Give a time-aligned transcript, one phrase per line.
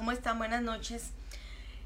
[0.00, 0.38] ¿Cómo están?
[0.38, 1.10] Buenas noches.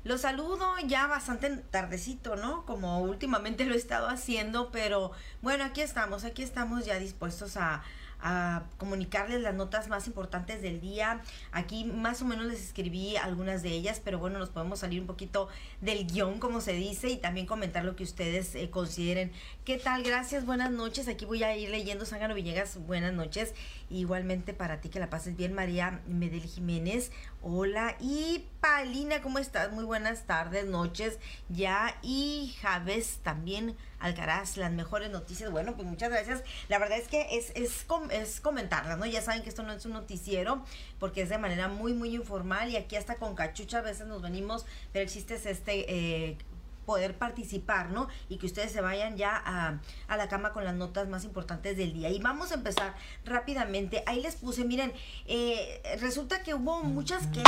[0.04, 2.64] Los saludo ya bastante tardecito, ¿no?
[2.64, 5.10] Como últimamente lo he estado haciendo, pero
[5.42, 7.82] bueno, aquí estamos, aquí estamos ya dispuestos a,
[8.24, 11.20] a comunicarles las notas más importantes del día.
[11.52, 15.06] Aquí más o menos les escribí algunas de ellas, pero bueno, nos podemos salir un
[15.06, 15.48] poquito
[15.82, 19.30] del guion, como se dice, y también comentar lo que ustedes eh, consideren.
[19.64, 20.02] ¿Qué tal?
[20.02, 21.06] Gracias, buenas noches.
[21.06, 23.54] Aquí voy a ir leyendo Sangano Villegas, buenas noches.
[23.90, 27.12] Igualmente para ti que la pases bien, María Medel Jiménez.
[27.42, 27.94] Hola.
[28.00, 29.70] Y Palina, ¿cómo estás?
[29.70, 31.18] Muy buenas tardes, noches
[31.50, 31.94] ya.
[32.00, 33.76] Y Javes también.
[34.04, 35.50] Alcaraz, las mejores noticias.
[35.50, 36.42] Bueno, pues muchas gracias.
[36.68, 39.06] La verdad es que es, es, es comentarlas, ¿no?
[39.06, 40.62] Ya saben que esto no es un noticiero
[41.00, 44.20] porque es de manera muy, muy informal y aquí hasta con cachucha a veces nos
[44.20, 45.86] venimos, pero existe este...
[45.92, 46.36] Eh,
[46.84, 48.08] poder participar, ¿no?
[48.28, 51.78] Y que ustedes se vayan ya a, a, la cama con las notas más importantes
[51.78, 52.10] del día.
[52.10, 54.02] Y vamos a empezar rápidamente.
[54.04, 54.92] Ahí les puse, miren,
[55.26, 57.42] eh, resulta que hubo muchas que...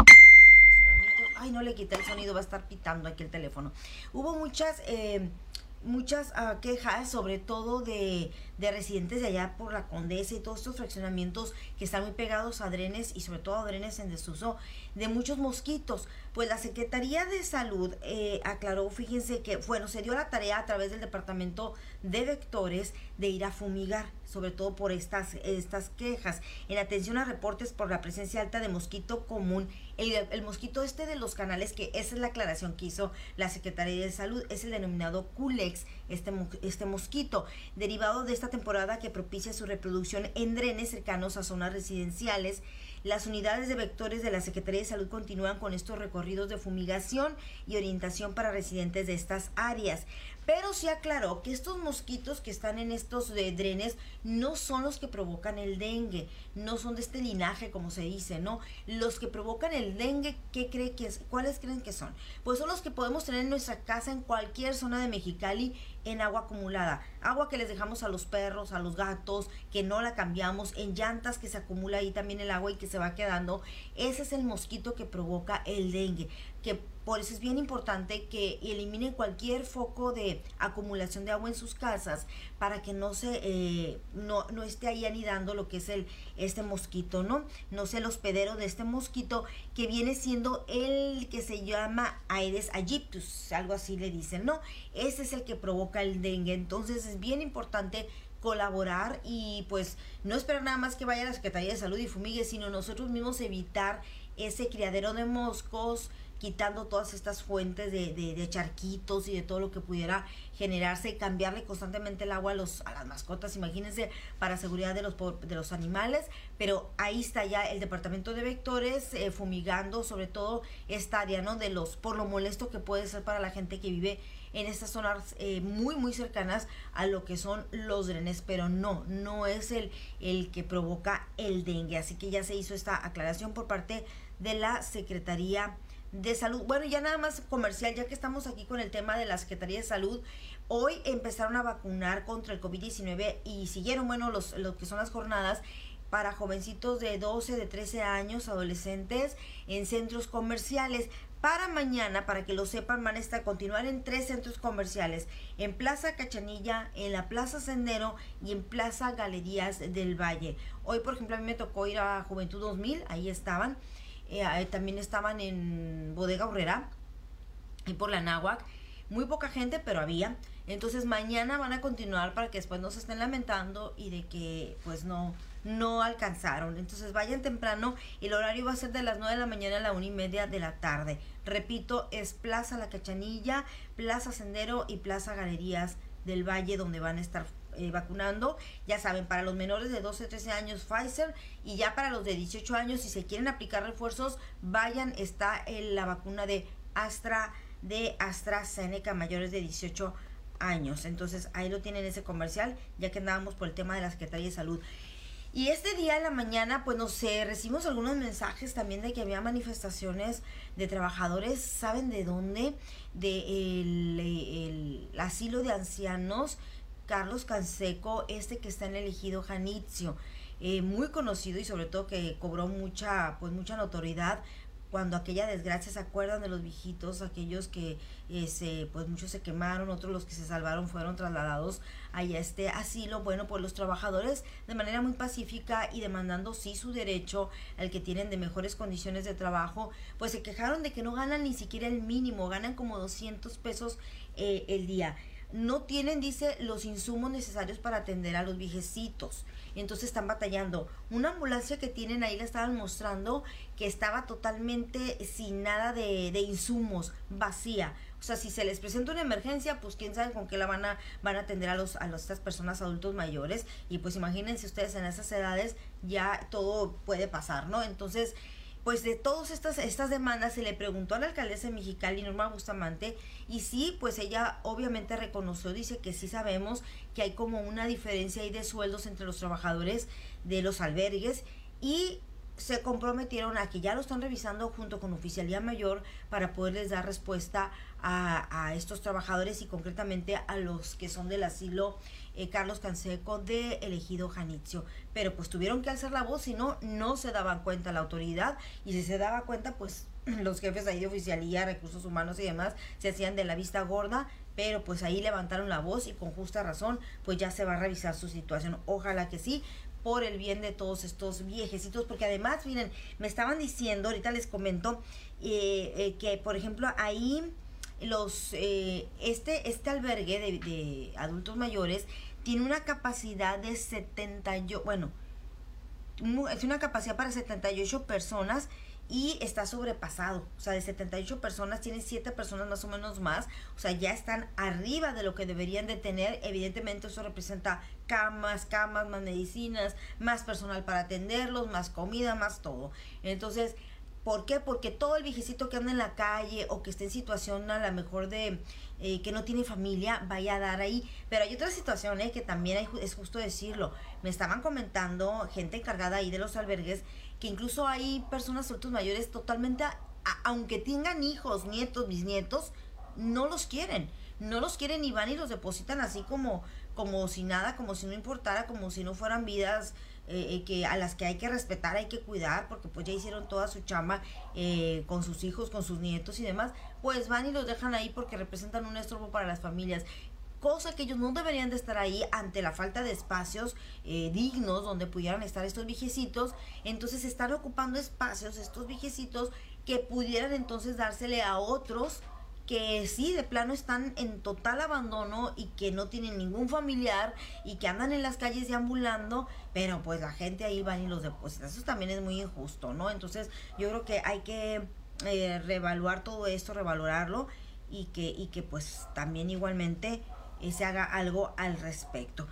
[1.36, 3.72] Ay, no le quité el sonido, va a estar pitando aquí el teléfono.
[4.14, 4.80] Hubo muchas...
[4.86, 5.28] Eh,
[5.82, 10.58] muchas uh, quejas, sobre todo de, de, residentes de allá por la Condesa y todos
[10.58, 14.56] estos fraccionamientos que están muy pegados a drenes y sobre todo a drenes en desuso
[14.94, 16.08] de muchos mosquitos.
[16.32, 20.66] Pues la Secretaría de Salud eh, aclaró, fíjense que, bueno, se dio la tarea a
[20.66, 26.42] través del Departamento de Vectores de ir a fumigar, sobre todo por estas, estas quejas,
[26.68, 29.68] en atención a reportes por la presencia alta de mosquito común.
[29.96, 33.48] El, el mosquito este de los canales, que esa es la aclaración que hizo la
[33.48, 36.32] Secretaría de Salud, es el denominado Culex, este,
[36.62, 37.46] este mosquito,
[37.76, 42.62] derivado de esta temporada que propicia su reproducción en drenes cercanos a zonas residenciales
[43.06, 47.36] las unidades de vectores de la Secretaría de Salud continúan con estos recorridos de fumigación
[47.64, 50.06] y orientación para residentes de estas áreas.
[50.44, 54.98] Pero se aclaró que estos mosquitos que están en estos de drenes no son los
[54.98, 58.58] que provocan el dengue, no son de este linaje como se dice, ¿no?
[58.88, 61.20] Los que provocan el dengue, ¿qué cree que es?
[61.30, 62.12] ¿Cuáles creen que son?
[62.42, 65.74] Pues son los que podemos tener en nuestra casa en cualquier zona de Mexicali
[66.06, 70.00] en agua acumulada, agua que les dejamos a los perros, a los gatos, que no
[70.00, 73.14] la cambiamos, en llantas que se acumula ahí también el agua y que se va
[73.14, 73.60] quedando.
[73.96, 76.28] Ese es el mosquito que provoca el dengue
[76.66, 81.54] que por eso es bien importante que eliminen cualquier foco de acumulación de agua en
[81.54, 82.26] sus casas
[82.58, 86.64] para que no se eh, no, no, esté ahí anidando lo que es el este
[86.64, 87.44] mosquito, ¿no?
[87.70, 89.44] No sea el hospedero de este mosquito
[89.76, 94.60] que viene siendo el que se llama Aedes aegyptus, algo así le dicen, ¿no?
[94.92, 98.08] Ese es el que provoca el dengue, entonces es bien importante
[98.40, 102.08] colaborar y pues no esperar nada más que vaya a la Secretaría de Salud y
[102.08, 104.02] fumigue, sino nosotros mismos evitar
[104.36, 106.10] ese criadero de moscos,
[106.46, 110.24] quitando todas estas fuentes de, charquitos y de todo lo que pudiera
[110.54, 115.16] generarse cambiarle constantemente el agua a, los, a las mascotas, imagínense, para seguridad de los,
[115.40, 116.24] de los animales,
[116.56, 121.56] pero ahí está ya el departamento de vectores eh, fumigando sobre todo esta área, ¿no?
[121.56, 124.20] De los, por lo molesto que puede ser para la gente que vive
[124.52, 129.02] en estas zonas eh, muy muy cercanas a lo que son los drenes, pero no,
[129.08, 129.90] no es el,
[130.20, 134.04] el que provoca el dengue, así que ya se hizo esta aclaración por parte
[134.38, 135.76] de la Secretaría
[136.12, 136.62] de Salud.
[136.62, 139.78] Bueno, ya nada más comercial, ya que estamos aquí con el tema de la Secretaría
[139.78, 140.22] de Salud,
[140.68, 145.10] hoy empezaron a vacunar contra el COVID-19 y siguieron, bueno, los, lo que son las
[145.10, 145.62] jornadas
[146.10, 149.36] para jovencitos de 12, de 13 años, adolescentes,
[149.66, 151.08] en centros comerciales.
[151.40, 155.28] Para mañana, para que lo sepan, van a estar continuar en tres centros comerciales,
[155.58, 160.56] en Plaza Cachanilla, en la Plaza Sendero y en Plaza Galerías del Valle.
[160.84, 163.76] Hoy, por ejemplo, a mí me tocó ir a Juventud 2000, ahí estaban.
[164.28, 166.88] Eh, también estaban en Bodega Horrera
[167.86, 168.64] y por la Náhuac.
[169.08, 170.36] Muy poca gente, pero había.
[170.66, 174.76] Entonces mañana van a continuar para que después no se estén lamentando y de que
[174.82, 175.32] pues no,
[175.62, 176.76] no alcanzaron.
[176.76, 177.94] Entonces vayan temprano.
[178.20, 180.10] El horario va a ser de las 9 de la mañana a la 1 y
[180.10, 181.20] media de la tarde.
[181.44, 183.64] Repito, es Plaza La Cachanilla,
[183.94, 187.46] Plaza Sendero y Plaza Galerías del Valle donde van a estar
[187.76, 188.56] eh, vacunando.
[188.86, 191.34] Ya saben, para los menores de 12 13 años Pfizer
[191.64, 195.94] y ya para los de 18 años, si se quieren aplicar refuerzos, vayan, está en
[195.94, 197.52] la vacuna de Astra
[197.82, 200.14] de AstraZeneca mayores de 18
[200.58, 201.04] años.
[201.04, 204.46] Entonces ahí lo tienen ese comercial, ya que andábamos por el tema de la Secretaría
[204.46, 204.80] de Salud.
[205.52, 209.40] Y este día en la mañana, pues no recibimos algunos mensajes también de que había
[209.40, 210.42] manifestaciones
[210.76, 212.74] de trabajadores, ¿saben de dónde?
[213.14, 216.58] De el asilo de ancianos
[217.06, 220.16] Carlos Canseco, este que está en el elegido Janitzio,
[220.60, 224.40] eh, muy conocido y sobre todo que cobró mucha, pues mucha notoriedad
[224.90, 227.98] cuando aquella desgracia se acuerdan de los viejitos, aquellos que
[228.30, 231.80] eh, se, pues muchos se quemaron, otros los que se salvaron fueron trasladados
[232.12, 233.22] a este asilo.
[233.22, 238.00] Bueno, pues los trabajadores de manera muy pacífica y demandando sí su derecho al que
[238.00, 241.88] tienen de mejores condiciones de trabajo, pues se quejaron de que no ganan ni siquiera
[241.88, 243.98] el mínimo, ganan como 200 pesos
[244.36, 245.16] eh, el día.
[245.56, 249.44] No tienen, dice, los insumos necesarios para atender a los viejecitos
[249.80, 250.88] entonces están batallando.
[251.10, 253.44] Una ambulancia que tienen ahí la estaban mostrando
[253.76, 257.94] que estaba totalmente sin nada de, de insumos, vacía.
[258.18, 260.84] O sea, si se les presenta una emergencia, pues quién sabe con qué la van
[260.84, 263.66] a, van a atender a, los, a estas personas adultos mayores.
[263.90, 267.82] Y pues imagínense ustedes en esas edades, ya todo puede pasar, ¿no?
[267.82, 268.34] Entonces,
[268.86, 272.46] pues de todas estas, estas demandas se le preguntó a la alcaldesa de Mexicali, Norma
[272.46, 273.16] Bustamante,
[273.48, 278.42] y sí, pues ella obviamente reconoció, dice que sí sabemos que hay como una diferencia
[278.42, 280.06] ahí de sueldos entre los trabajadores
[280.44, 281.42] de los albergues
[281.80, 282.20] y
[282.56, 287.04] se comprometieron a que ya lo están revisando junto con Oficialía Mayor para poderles dar
[287.04, 291.98] respuesta a, a estos trabajadores y concretamente a los que son del asilo
[292.34, 294.84] eh, Carlos Canseco de elegido Janitzio.
[295.12, 298.58] Pero pues tuvieron que alzar la voz, si no, no se daban cuenta la autoridad
[298.84, 302.74] y si se daba cuenta, pues los jefes ahí de oficialía, recursos humanos y demás
[302.98, 306.62] se hacían de la vista gorda, pero pues ahí levantaron la voz y con justa
[306.62, 308.78] razón, pues ya se va a revisar su situación.
[308.86, 309.62] Ojalá que sí,
[310.02, 314.46] por el bien de todos estos viejecitos, porque además, miren, me estaban diciendo, ahorita les
[314.46, 315.02] comento,
[315.42, 317.42] eh, eh, que por ejemplo ahí
[318.00, 322.06] los este este albergue de, de, adultos mayores
[322.42, 325.10] tiene una capacidad de 78, bueno,
[326.50, 328.68] es una capacidad para 78 personas
[329.08, 330.46] y está sobrepasado.
[330.56, 333.46] O sea, de 78 personas, tiene 7 personas más o menos más.
[333.76, 336.40] O sea, ya están arriba de lo que deberían de tener.
[336.42, 342.90] Evidentemente eso representa camas, camas, más medicinas, más personal para atenderlos, más comida, más todo.
[343.22, 343.76] Entonces,
[344.26, 344.58] ¿Por qué?
[344.58, 347.78] Porque todo el viejecito que anda en la calle o que esté en situación a
[347.78, 348.58] lo mejor de
[348.98, 351.08] eh, que no tiene familia vaya a dar ahí.
[351.28, 353.92] Pero hay otra situación eh, que también hay, es justo decirlo.
[354.24, 357.04] Me estaban comentando gente encargada ahí de los albergues
[357.38, 359.84] que incluso hay personas adultos mayores totalmente,
[360.42, 362.72] aunque tengan hijos, nietos, bisnietos,
[363.14, 364.10] no los quieren.
[364.40, 366.64] No los quieren y van y los depositan así como,
[366.96, 369.94] como si nada, como si no importara, como si no fueran vidas
[370.28, 373.12] eh, eh, que a las que hay que respetar, hay que cuidar, porque pues ya
[373.12, 374.22] hicieron toda su chamba
[374.54, 378.10] eh, con sus hijos, con sus nietos y demás, pues van y los dejan ahí
[378.10, 380.04] porque representan un estorbo para las familias.
[380.60, 385.06] Cosa que ellos no deberían de estar ahí ante la falta de espacios dignos donde
[385.06, 389.50] pudieran estar estos viejecitos, entonces están ocupando espacios estos viejecitos
[389.84, 392.22] que pudieran entonces dársele a otros
[392.66, 397.34] que sí, de plano están en total abandono y que no tienen ningún familiar
[397.64, 401.22] y que andan en las calles deambulando, pero pues la gente ahí va y los
[401.22, 401.66] deposita.
[401.66, 403.10] Eso también es muy injusto, ¿no?
[403.10, 404.82] Entonces yo creo que hay que
[405.24, 407.46] eh, reevaluar todo esto, revalorarlo
[407.88, 410.22] y que, y que pues también igualmente
[410.60, 412.48] eh, se haga algo al respecto.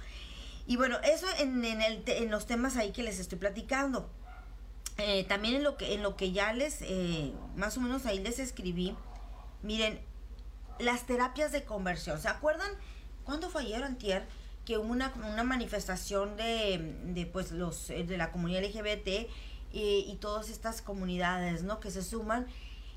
[0.67, 4.09] Y bueno, eso en, en, el, en los temas ahí que les estoy platicando.
[4.97, 6.85] Eh, también en lo que en lo que ya les
[7.57, 8.95] más o menos ahí les escribí
[9.65, 9.99] Miren,
[10.79, 12.21] las terapias de conversión.
[12.21, 12.71] ¿Se acuerdan
[13.25, 14.27] cuando fue ayer antier
[14.65, 15.13] que hubo una,
[15.45, 19.29] manifestación de, de, pues los eh, de la comunidad LGBT eh,
[19.73, 21.81] y todas estas comunidades, ¿no?
[21.81, 22.47] Que se suman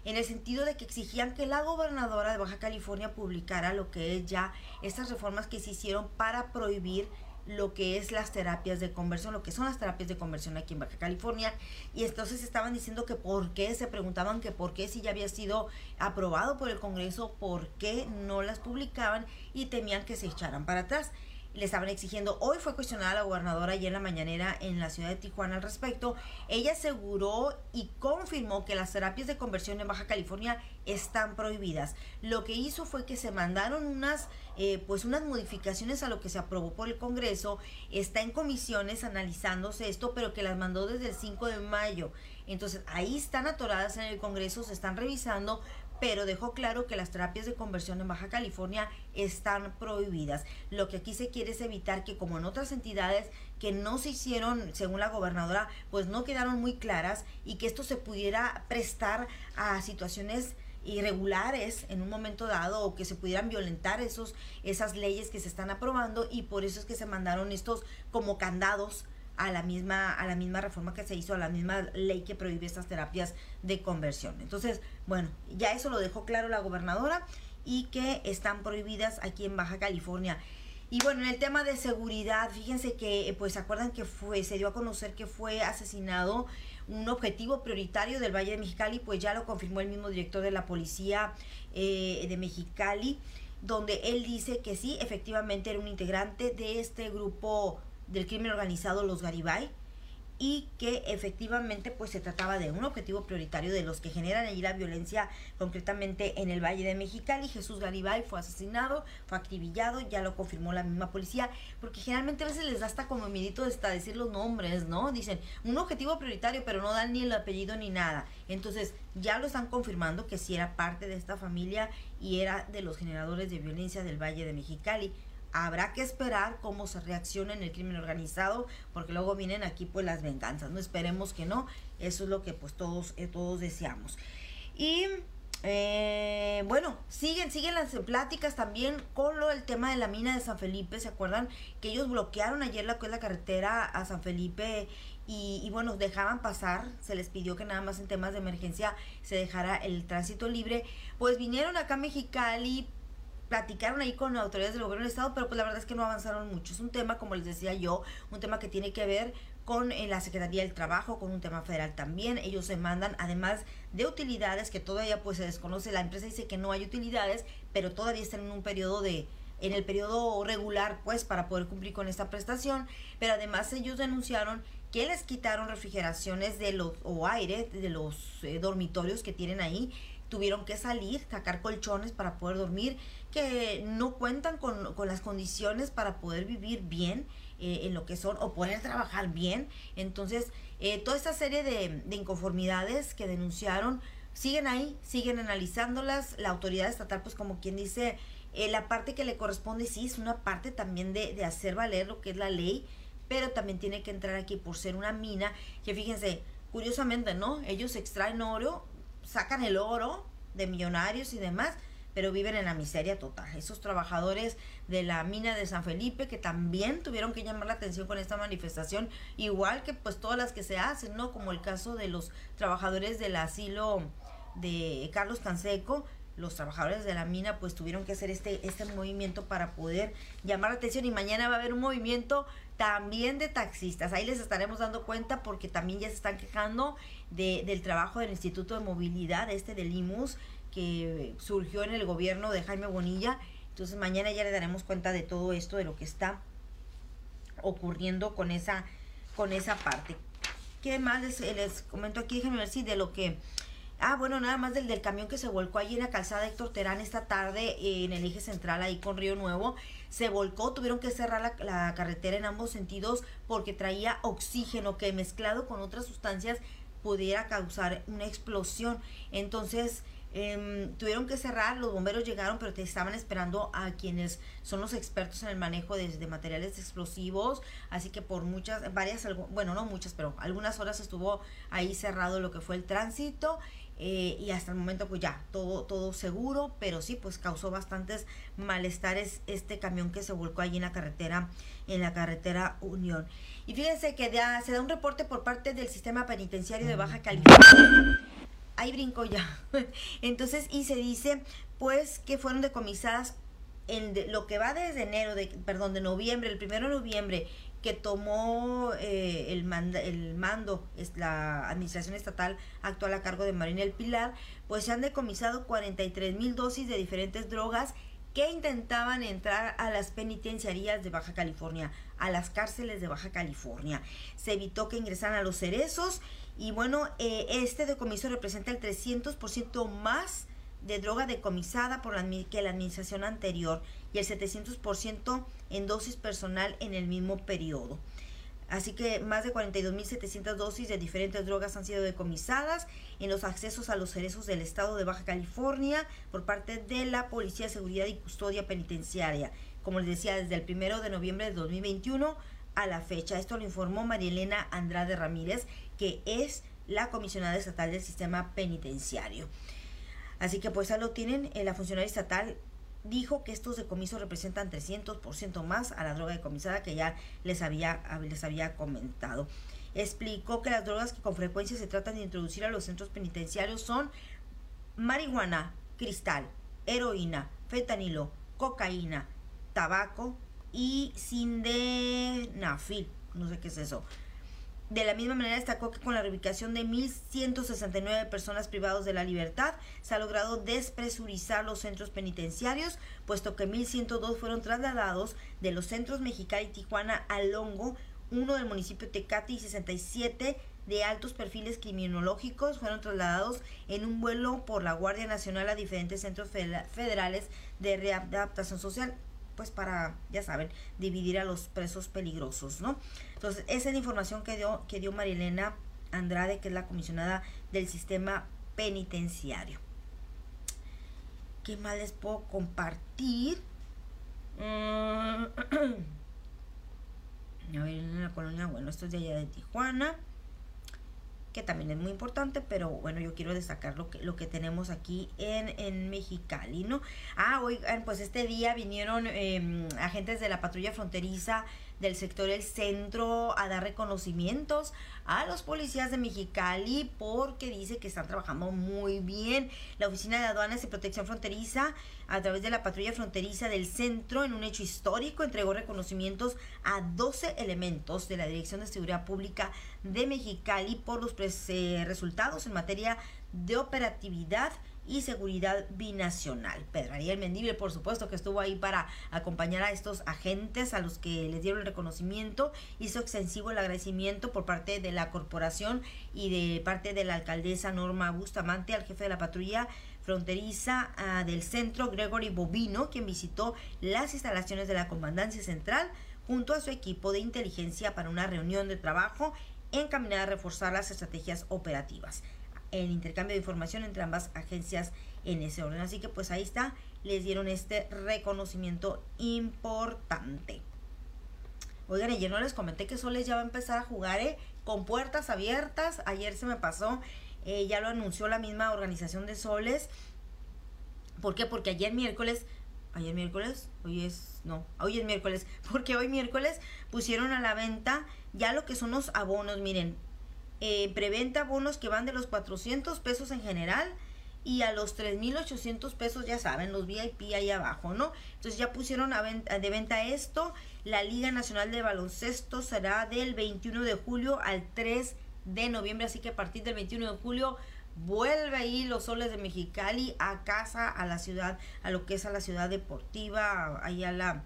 [0.06, 4.16] en el sentido de que exigían que la gobernadora de Baja California publicara lo que
[4.16, 7.10] es ya estas reformas que se hicieron para prohibir
[7.48, 10.74] lo que es las terapias de conversión, lo que son las terapias de conversión aquí
[10.74, 11.54] en Baja California.
[11.94, 15.30] Y entonces estaban diciendo que por qué, se preguntaban que por qué si ya había
[15.30, 15.68] sido
[16.00, 20.82] aprobado por el Congreso, por qué no las publicaban y temían que se echaran para
[20.82, 21.12] atrás
[21.58, 22.38] le estaban exigiendo.
[22.40, 25.64] Hoy fue cuestionada la gobernadora ayer en la mañanera en la ciudad de Tijuana al
[25.64, 26.16] respecto.
[26.48, 31.96] Ella aseguró y confirmó que las terapias de conversión en Baja California están prohibidas.
[32.22, 36.30] Lo que hizo fue que se mandaron unas, eh, pues unas modificaciones a lo que
[36.30, 37.58] se aprobó por el Congreso.
[37.92, 42.12] Está en comisiones analizándose esto, pero que las mandó desde el 5 de mayo.
[42.46, 45.62] Entonces ahí están atoradas en el Congreso, se están revisando,
[46.00, 50.44] pero dejó claro que las terapias de conversión en Baja California están prohibidas.
[50.70, 53.28] Lo que aquí se quiere es evitar que como en otras entidades
[53.60, 57.84] que no se hicieron, según la gobernadora, pues no quedaron muy claras y que esto
[57.84, 64.00] se pudiera prestar a situaciones irregulares en un momento dado o que se pudieran violentar
[64.00, 67.84] esos esas leyes que se están aprobando y por eso es que se mandaron estos
[68.10, 69.04] como candados
[69.38, 72.36] a la misma a la misma reforma que se hizo a la misma ley que
[72.36, 74.42] prohíbe estas terapias de conversión.
[74.42, 77.26] Entonces, bueno, ya eso lo dejó claro la gobernadora
[77.64, 80.38] y que están prohibidas aquí en Baja California.
[80.90, 84.58] Y bueno, en el tema de seguridad, fíjense que, pues, ¿se acuerdan que fue, se
[84.58, 86.46] dio a conocer que fue asesinado
[86.88, 89.00] un objetivo prioritario del Valle de Mexicali?
[89.00, 91.34] Pues ya lo confirmó el mismo director de la policía
[91.74, 93.20] eh, de Mexicali,
[93.62, 99.04] donde él dice que sí, efectivamente era un integrante de este grupo del crimen organizado,
[99.04, 99.70] los Garibay
[100.40, 104.62] y que efectivamente pues se trataba de un objetivo prioritario de los que generan allí
[104.62, 107.48] la violencia concretamente en el Valle de Mexicali.
[107.48, 111.50] Jesús Garibay fue asesinado, fue activillado, ya lo confirmó la misma policía,
[111.82, 115.12] porque generalmente a veces les da hasta como medito hasta decir los nombres, ¿no?
[115.12, 118.26] Dicen un objetivo prioritario, pero no dan ni el apellido ni nada.
[118.48, 121.90] Entonces ya lo están confirmando que sí era parte de esta familia
[122.22, 125.12] y era de los generadores de violencia del Valle de Mexicali
[125.54, 130.06] habrá que esperar cómo se reacciona en el crimen organizado, porque luego vienen aquí pues
[130.06, 131.68] las venganzas, no esperemos que no,
[132.00, 134.18] eso es lo que pues todos, eh, todos deseamos.
[134.76, 135.06] Y
[135.64, 140.42] eh, bueno, siguen, siguen las pláticas también con lo del tema de la mina de
[140.42, 141.50] San Felipe, ¿se acuerdan?
[141.82, 144.88] Que ellos bloquearon ayer la, la carretera a San Felipe
[145.26, 148.96] y, y, bueno, dejaban pasar, se les pidió que nada más en temas de emergencia
[149.24, 150.86] se dejara el tránsito libre,
[151.18, 152.88] pues vinieron acá a Mexicali,
[153.50, 156.04] platicaron ahí con autoridades del gobierno del estado, pero pues la verdad es que no
[156.04, 156.74] avanzaron mucho.
[156.74, 159.34] Es un tema, como les decía yo, un tema que tiene que ver
[159.66, 162.38] con eh, la Secretaría del Trabajo, con un tema federal también.
[162.38, 163.62] Ellos se mandan, además
[163.94, 167.92] de utilidades, que todavía pues se desconoce, la empresa dice que no hay utilidades, pero
[167.92, 169.28] todavía están en un periodo de
[169.60, 172.88] en el periodo regular pues para poder cumplir con esta prestación,
[173.20, 178.60] pero además ellos denunciaron que les quitaron refrigeraciones de los o aire de los eh,
[178.60, 179.92] dormitorios que tienen ahí,
[180.30, 182.98] tuvieron que salir, sacar colchones para poder dormir
[183.32, 187.28] que no cuentan con, las condiciones para poder vivir bien
[187.60, 189.68] eh, en lo que son o poder trabajar bien.
[189.96, 194.02] Entonces, eh, toda esta serie de, inconformidades que denunciaron
[194.34, 196.36] siguen ahí, siguen analizándolas.
[196.38, 198.18] La autoridad estatal, pues como quien dice,
[198.54, 202.08] eh, la parte que le corresponde sí es una parte también de, de hacer valer
[202.08, 202.86] lo que es la ley,
[203.28, 205.52] pero también tiene que entrar aquí por ser una mina,
[205.84, 207.60] que fíjense, curiosamente, ¿no?
[207.66, 208.86] Ellos extraen oro,
[209.28, 211.76] sacan el oro de millonarios y demás,
[212.14, 213.56] pero viven en la miseria total.
[213.56, 214.58] Esos trabajadores
[214.88, 218.38] de la mina de San Felipe que también tuvieron que llamar la atención con esta
[218.38, 221.32] manifestación, igual que pues todas las que se hacen, ¿no?
[221.32, 224.02] Como el caso de los trabajadores del asilo
[224.56, 226.06] de Carlos Canseco,
[226.38, 230.72] los trabajadores de la mina pues tuvieron que hacer este, este movimiento para poder llamar
[230.72, 232.46] la atención y mañana va a haber un movimiento
[232.78, 234.14] también de taxistas.
[234.14, 236.96] Ahí les estaremos dando cuenta porque también ya se están quejando
[237.32, 240.38] de, del trabajo del Instituto de Movilidad, este del IMUS,
[240.72, 243.40] que surgió en el gobierno de Jaime Bonilla.
[243.70, 246.40] Entonces mañana ya le daremos cuenta de todo esto, de lo que está
[247.64, 248.86] ocurriendo con esa,
[249.36, 250.16] con esa parte.
[250.84, 252.38] ¿Qué más les, comento aquí?
[252.38, 253.38] Déjenme ver si de lo que...
[254.00, 256.72] Ah, bueno, nada más del, del camión que se volcó allí en la calzada Héctor
[256.72, 259.76] Terán esta tarde en el eje central ahí con Río Nuevo.
[260.10, 265.12] Se volcó, tuvieron que cerrar la, la carretera en ambos sentidos porque traía oxígeno que
[265.14, 266.60] mezclado con otras sustancias
[267.02, 269.00] pudiera causar una explosión.
[269.32, 274.82] Entonces, Em, tuvieron que cerrar, los bomberos llegaron, pero te estaban esperando a quienes son
[274.82, 279.86] los expertos en el manejo de, materiales explosivos, así que por muchas, varias, bueno, no
[279.86, 283.58] muchas, pero algunas horas estuvo ahí cerrado lo que fue el tránsito
[284.00, 288.26] eh, y hasta el momento pues ya, todo, todo seguro, pero sí, pues causó bastantes
[288.58, 291.50] malestares este camión que se volcó allí en la carretera,
[291.88, 293.28] en la carretera Unión.
[293.66, 294.32] Y fíjense que
[294.66, 298.20] se da un reporte por parte del sistema penitenciario de Baja California
[298.78, 299.60] ahí brinco ya.
[300.22, 301.42] Entonces, y se dice,
[301.78, 303.36] pues, que fueron decomisadas
[303.90, 307.48] en lo que va desde enero, de, perdón, de noviembre, el primero de noviembre,
[307.82, 313.84] que tomó eh, el, el mando, es la administración estatal actual a cargo de Marina
[313.84, 314.34] El Pilar,
[314.68, 317.94] pues se han decomisado 43 mil dosis de diferentes drogas
[318.34, 324.02] que intentaban entrar a las penitenciarías de Baja California, a las cárceles de Baja California.
[324.36, 326.22] Se evitó que ingresaran a los cerezos
[326.56, 330.48] y bueno, eh, este decomiso representa el 300% más
[330.88, 333.82] de droga decomisada por la, que la administración anterior
[334.14, 338.00] y el 700% en dosis personal en el mismo periodo.
[338.70, 342.88] Así que más de 42.700 dosis de diferentes drogas han sido decomisadas
[343.20, 347.30] en los accesos a los cerezos del estado de Baja California por parte de la
[347.30, 349.52] Policía de Seguridad y Custodia Penitenciaria.
[349.84, 352.36] Como les decía, desde el primero de noviembre de 2021
[352.76, 353.40] a la fecha.
[353.40, 355.66] Esto lo informó Marielena Andrade Ramírez,
[355.98, 359.48] que es la comisionada estatal del sistema penitenciario.
[360.40, 362.56] Así que pues ya lo tienen, eh, la funcionaria estatal
[363.04, 368.02] dijo que estos decomisos representan 300% más a la droga decomisada que ya les había,
[368.22, 369.48] les había comentado.
[369.96, 373.82] Explicó que las drogas que con frecuencia se tratan de introducir a los centros penitenciarios
[373.82, 374.12] son
[374.96, 376.46] marihuana, cristal,
[376.86, 379.28] heroína, fentanilo, cocaína,
[379.74, 380.38] tabaco,
[380.72, 384.04] y Sindenafil, no sé qué es eso.
[384.90, 389.26] De la misma manera destacó que con la reubicación de 1.169 personas privadas de la
[389.26, 395.88] libertad se ha logrado despresurizar los centros penitenciarios, puesto que 1.102 fueron trasladados de los
[395.88, 397.98] centros Mexicali y Tijuana a Longo,
[398.32, 404.66] uno del municipio Tecate y 67 de altos perfiles criminológicos fueron trasladados en un vuelo
[404.66, 409.18] por la Guardia Nacional a diferentes centros federales de readaptación social
[409.58, 412.98] pues para, ya saben, dividir a los presos peligrosos, ¿no?
[413.34, 415.76] Entonces, esa es la información que dio, que dio Marilena
[416.12, 418.46] Andrade, que es la comisionada del sistema
[418.76, 419.80] penitenciario.
[421.64, 423.62] ¿Qué más les puedo compartir?
[424.58, 424.62] Mm,
[427.78, 430.16] a ver, en la colonia, bueno, esto es de allá de Tijuana
[431.58, 434.92] que también es muy importante, pero bueno, yo quiero destacar lo que, lo que tenemos
[434.92, 437.02] aquí en, en Mexicali, ¿no?
[437.36, 441.66] Ah, oigan, pues este día vinieron em, agentes de la patrulla fronteriza
[442.00, 444.94] del sector El Centro a dar reconocimientos
[445.26, 449.70] a los policías de Mexicali porque dice que están trabajando muy bien.
[449.98, 451.94] La Oficina de Aduanas y Protección Fronteriza,
[452.28, 457.02] a través de la patrulla fronteriza del centro, en un hecho histórico, entregó reconocimientos a
[457.02, 459.72] 12 elementos de la Dirección de Seguridad Pública
[460.04, 461.36] de Mexicali por los
[461.70, 463.18] eh, resultados en materia
[463.52, 464.72] de operatividad
[465.08, 466.86] y seguridad binacional.
[466.92, 471.18] Pedro Ariel Mendible, por supuesto, que estuvo ahí para acompañar a estos agentes a los
[471.18, 476.02] que les dieron el reconocimiento, hizo extensivo el agradecimiento por parte de la corporación
[476.34, 479.88] y de parte de la alcaldesa Norma Bustamante al jefe de la patrulla
[480.22, 486.12] fronteriza ah, del centro, Gregory Bobino, quien visitó las instalaciones de la Comandancia Central
[486.48, 489.54] junto a su equipo de inteligencia para una reunión de trabajo
[489.94, 492.44] encaminada a reforzar las estrategias operativas
[492.92, 495.12] el intercambio de información entre ambas agencias
[495.46, 496.02] en ese orden.
[496.02, 500.82] Así que pues ahí está, les dieron este reconocimiento importante.
[502.10, 504.58] Oigan, ayer no les comenté que Soles ya va a empezar a jugar ¿eh?
[504.86, 506.22] con puertas abiertas.
[506.26, 507.20] Ayer se me pasó,
[507.66, 510.10] eh, ya lo anunció la misma organización de Soles.
[511.42, 511.66] ¿Por qué?
[511.66, 512.66] Porque ayer miércoles,
[513.14, 516.80] ayer miércoles, hoy es, no, hoy es miércoles, porque hoy miércoles
[517.12, 520.16] pusieron a la venta ya lo que son los abonos, miren,
[520.80, 524.14] eh, preventa bonos que van de los 400 pesos en general
[524.68, 528.34] y a los 3.800 pesos, ya saben, los VIP ahí abajo, ¿no?
[528.56, 530.74] Entonces ya pusieron de venta esto.
[531.06, 536.40] La Liga Nacional de Baloncesto será del 21 de julio al 3 de noviembre, así
[536.40, 537.78] que a partir del 21 de julio
[538.26, 542.46] vuelve ahí los soles de Mexicali a casa, a la ciudad, a lo que es
[542.46, 544.64] a la ciudad deportiva, ahí a la...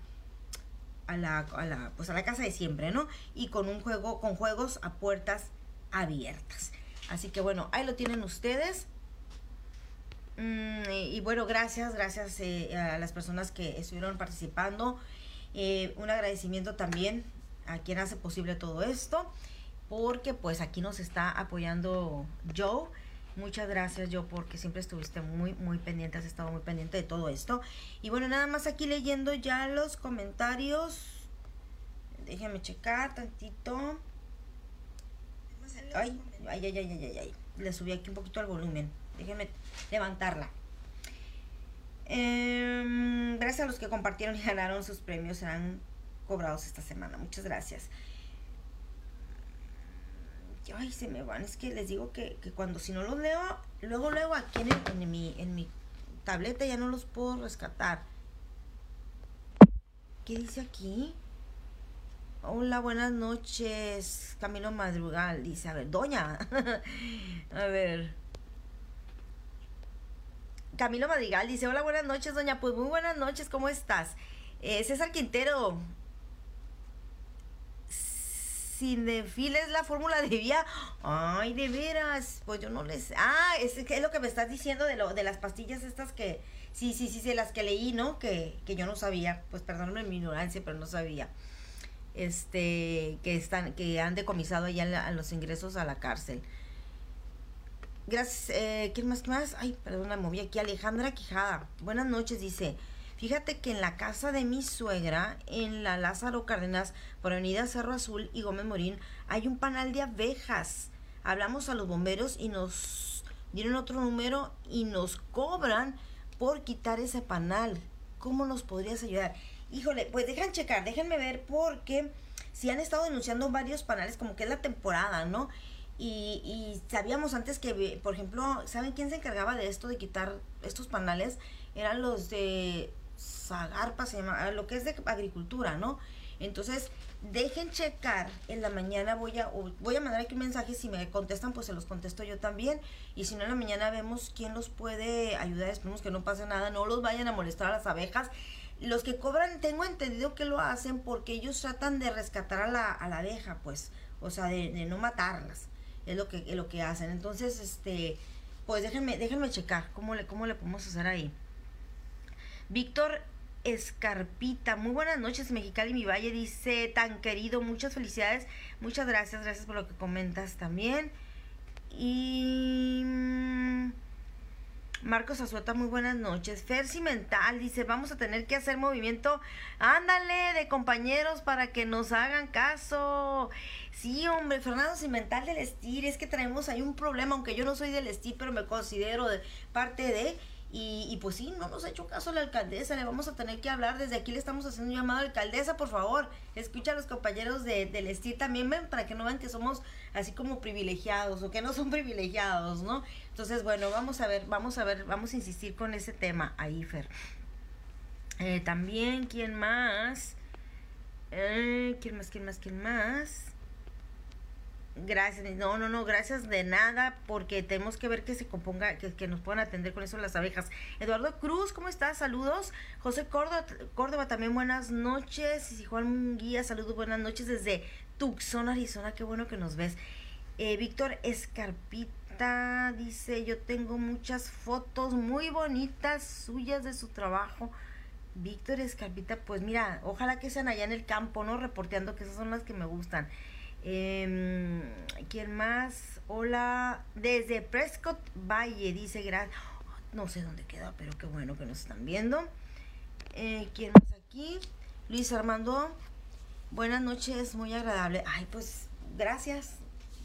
[1.07, 3.05] A la, a la, pues a la casa de siempre, ¿no?
[3.35, 5.47] Y con un juego, con juegos a puertas
[5.91, 6.71] abiertas.
[7.09, 8.87] Así que bueno, ahí lo tienen ustedes.
[10.37, 14.99] Mm, y, bueno, gracias, gracias eh, a las personas que estuvieron participando.
[15.53, 17.25] Eh, un agradecimiento también
[17.67, 19.31] a quien hace posible todo esto,
[19.89, 22.25] porque pues aquí nos está apoyando
[22.55, 22.89] Joe.
[23.35, 27.29] Muchas gracias Joe porque siempre estuviste muy muy pendiente, has estado muy pendiente de todo
[27.29, 27.61] esto.
[28.01, 31.27] Y bueno, nada más aquí leyendo ya los comentarios.
[32.25, 33.99] Déjenme checar tantito.
[35.93, 37.33] Ay, ay, ay, ay, ay, ay.
[37.57, 38.89] Le subí aquí un poquito al volumen.
[39.17, 39.49] Déjenme
[39.91, 40.49] levantarla.
[42.05, 45.37] Em, gracias a los que compartieron y ganaron sus premios.
[45.37, 45.79] Serán
[46.27, 47.17] cobrados esta semana.
[47.17, 47.89] Muchas gracias.
[50.75, 51.41] Ay, se me van.
[51.41, 53.41] Es que les digo que, cuando si no los leo,
[53.81, 55.67] luego, luego aquí en, mi, en mi
[56.23, 58.03] tableta ya no los puedo rescatar.
[60.25, 61.13] ¿Qué dice aquí?
[62.43, 64.35] Hola, buenas noches.
[64.39, 66.39] Camilo Madrugal dice, a ver, doña.
[67.53, 68.15] a ver.
[70.75, 72.59] Camilo Madrigal dice, hola, buenas noches, doña.
[72.59, 74.15] Pues muy buenas noches, ¿cómo estás?
[74.63, 75.77] Eh, César Quintero.
[77.89, 80.65] Sin desfiles la fórmula de vía.
[81.03, 82.41] Ay, de veras.
[82.47, 83.13] Pues yo no les.
[83.17, 86.41] Ah, es, es lo que me estás diciendo de, lo, de las pastillas estas que.
[86.73, 88.17] Sí, sí, sí, sí, las que leí, ¿no?
[88.17, 89.43] Que, que yo no sabía.
[89.51, 91.29] Pues perdóname mi ignorancia, pero no sabía
[92.13, 96.41] este que están que han decomisado ya los ingresos a la cárcel.
[98.07, 98.49] Gracias.
[98.49, 99.21] Eh, ¿Quién más?
[99.21, 99.55] ¿Qué más?
[99.59, 100.59] Ay, perdón, me moví aquí.
[100.59, 101.67] Alejandra Quijada.
[101.81, 102.75] Buenas noches, dice.
[103.17, 107.93] Fíjate que en la casa de mi suegra, en la Lázaro Cárdenas, por Avenida Cerro
[107.93, 108.97] Azul y Gómez Morín,
[109.27, 110.89] hay un panal de abejas.
[111.23, 115.95] Hablamos a los bomberos y nos dieron otro número y nos cobran
[116.39, 117.79] por quitar ese panal.
[118.17, 119.35] ¿Cómo nos podrías ayudar?
[119.71, 122.11] Híjole, pues dejan checar, déjenme ver porque
[122.53, 125.49] si han estado denunciando varios panales como que es la temporada, ¿no?
[125.97, 130.39] Y, y, sabíamos antes que, por ejemplo, ¿saben quién se encargaba de esto, de quitar
[130.63, 131.37] estos panales?
[131.75, 135.99] Eran los de Zagarpa se llama, lo que es de agricultura, ¿no?
[136.39, 136.89] Entonces,
[137.21, 141.07] dejen checar, en la mañana voy a, voy a mandar aquí un mensaje, si me
[141.11, 142.81] contestan, pues se los contesto yo también,
[143.15, 146.47] y si no, en la mañana vemos quién los puede ayudar, esperemos que no pase
[146.47, 148.31] nada, no los vayan a molestar a las abejas.
[148.81, 152.93] Los que cobran, tengo entendido que lo hacen porque ellos tratan de rescatar a la,
[152.93, 155.67] abeja, pues, o sea, de, no matarlas,
[156.05, 157.11] es lo que, es lo que hacen.
[157.11, 158.17] Entonces, este,
[158.65, 161.31] pues déjenme, déjenme checar cómo le, cómo le podemos hacer ahí.
[162.69, 163.21] Víctor
[163.63, 164.75] Escarpita.
[164.75, 166.31] Muy buenas noches, Mexicali, mi valle.
[166.31, 168.47] Dice, tan querido, muchas felicidades.
[168.79, 171.11] Muchas gracias, gracias por lo que comentas también.
[171.91, 173.03] Y...
[175.03, 176.61] Marcos Azueta, muy buenas noches.
[176.61, 179.41] Fer Cimental dice, vamos a tener que hacer movimiento,
[179.79, 183.49] ándale, de compañeros para que nos hagan caso.
[183.91, 187.75] Sí, hombre, Fernando Cimental del Estir, es que traemos ahí un problema, aunque yo no
[187.75, 189.41] soy del Estir, pero me considero de
[189.73, 190.37] parte de...
[190.73, 193.69] Y, pues sí, no nos ha hecho caso la alcaldesa, le vamos a tener que
[193.69, 193.97] hablar.
[193.97, 197.07] Desde aquí le estamos haciendo un llamado a la alcaldesa, por favor, escucha a los
[197.07, 199.81] compañeros de, del STIR también, ven, para que no vean que somos
[200.13, 203.03] así como privilegiados o que no son privilegiados, ¿no?
[203.31, 206.85] Entonces, bueno, vamos a ver, vamos a ver, vamos a insistir con ese tema ahí,
[206.85, 207.09] Fer.
[208.39, 210.35] Eh, también, ¿quién más?
[211.31, 213.50] Eh, ¿Quién más, quién más, quién más?
[214.95, 219.27] Gracias, no, no, no, gracias de nada, porque tenemos que ver que se componga, que,
[219.27, 220.69] nos puedan atender con eso las abejas.
[220.99, 222.17] Eduardo Cruz, ¿cómo estás?
[222.17, 222.73] Saludos.
[222.99, 225.79] José Córdoba, Córdoba también buenas noches.
[225.79, 227.85] Y Juan Munguía, saludos, buenas noches desde
[228.17, 229.95] Tucson, Arizona, qué bueno que nos ves.
[230.57, 237.71] Eh, Víctor Escarpita dice, yo tengo muchas fotos muy bonitas suyas de su trabajo.
[238.35, 241.57] Víctor Escarpita, pues mira, ojalá que sean allá en el campo, ¿no?
[241.57, 243.29] Reporteando que esas son las que me gustan.
[243.83, 244.81] Eh,
[245.29, 246.19] ¿Quién más?
[246.27, 249.59] Hola, desde Prescott Valle, dice gracias.
[250.13, 252.47] no sé dónde queda, pero qué bueno que nos están viendo.
[253.33, 254.59] Eh, ¿Quién más aquí?
[255.09, 255.95] Luis Armando,
[256.69, 258.23] buenas noches, muy agradable.
[258.27, 259.77] Ay, pues gracias.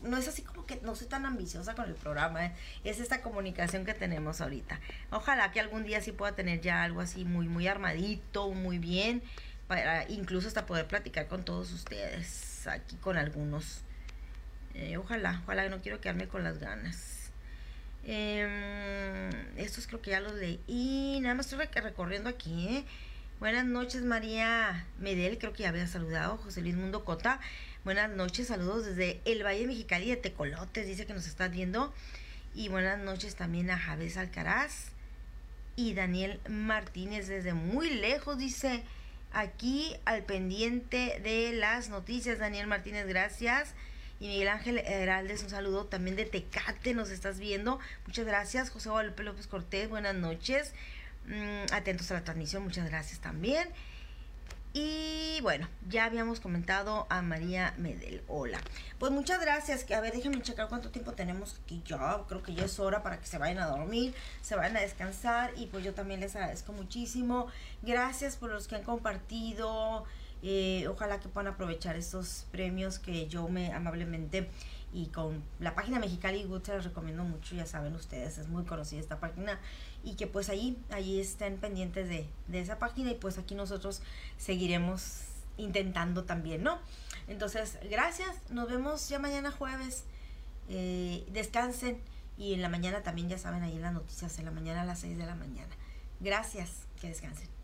[0.03, 2.53] No es así como que no soy tan ambiciosa con el programa, ¿eh?
[2.85, 4.81] es esta comunicación que tenemos ahorita.
[5.11, 9.23] Ojalá que algún día sí pueda tener ya algo así muy, muy armadito, muy bien,
[9.67, 13.83] para incluso hasta poder platicar con todos ustedes aquí con algunos.
[14.75, 17.31] Eh, ojalá, ojalá, no quiero quedarme con las ganas.
[18.05, 21.19] Eh, estos creo que ya los leí.
[21.21, 22.69] Nada más estoy recorriendo aquí.
[22.69, 22.85] ¿eh?
[23.41, 25.39] Buenas noches, María Medel.
[25.39, 26.37] Creo que ya había saludado.
[26.37, 27.41] José Luis Mundo Cota.
[27.85, 30.87] Buenas noches, saludos desde el Valle Mexicali de Tecolotes.
[30.87, 31.93] Dice que nos está viendo.
[32.55, 34.93] Y buenas noches también a Javés Alcaraz
[35.77, 38.39] y Daniel Martínez desde muy lejos.
[38.39, 38.83] Dice
[39.37, 42.39] aquí al pendiente de las noticias.
[42.39, 43.75] Daniel Martínez, gracias.
[44.19, 47.79] Y Miguel Ángel Heraldes, un saludo también de Tecate, nos estás viendo.
[48.07, 48.71] Muchas gracias.
[48.71, 50.73] José Guadalupe López Cortés, buenas noches.
[51.27, 53.69] Mm, atentos a la transmisión, muchas gracias también.
[55.47, 58.21] Bueno, ya habíamos comentado a María Medel.
[58.27, 58.61] Hola.
[58.99, 59.89] Pues muchas gracias.
[59.93, 61.83] A ver, déjenme checar cuánto tiempo tenemos aquí.
[61.85, 64.81] Yo creo que ya es hora para que se vayan a dormir, se vayan a
[64.81, 65.53] descansar.
[65.57, 67.47] Y pues yo también les agradezco muchísimo.
[67.83, 70.03] Gracias por los que han compartido.
[70.43, 74.51] Eh, ojalá que puedan aprovechar estos premios que yo me amablemente
[74.93, 78.65] y con la página Mexicali Good se les recomiendo mucho, ya saben ustedes, es muy
[78.65, 79.61] conocida esta página
[80.03, 82.27] y que pues ahí, ahí estén pendientes de,
[82.59, 84.01] esa página y pues aquí nosotros
[84.39, 86.79] seguiremos intentando también, ¿no?
[87.29, 90.05] Entonces, gracias, nos vemos ya mañana jueves,
[90.69, 92.01] eh, descansen
[92.39, 94.85] y en la mañana también ya saben ahí en las noticias, en la mañana a
[94.85, 95.75] las 6 de la mañana.
[96.21, 97.56] Gracias, que descansen.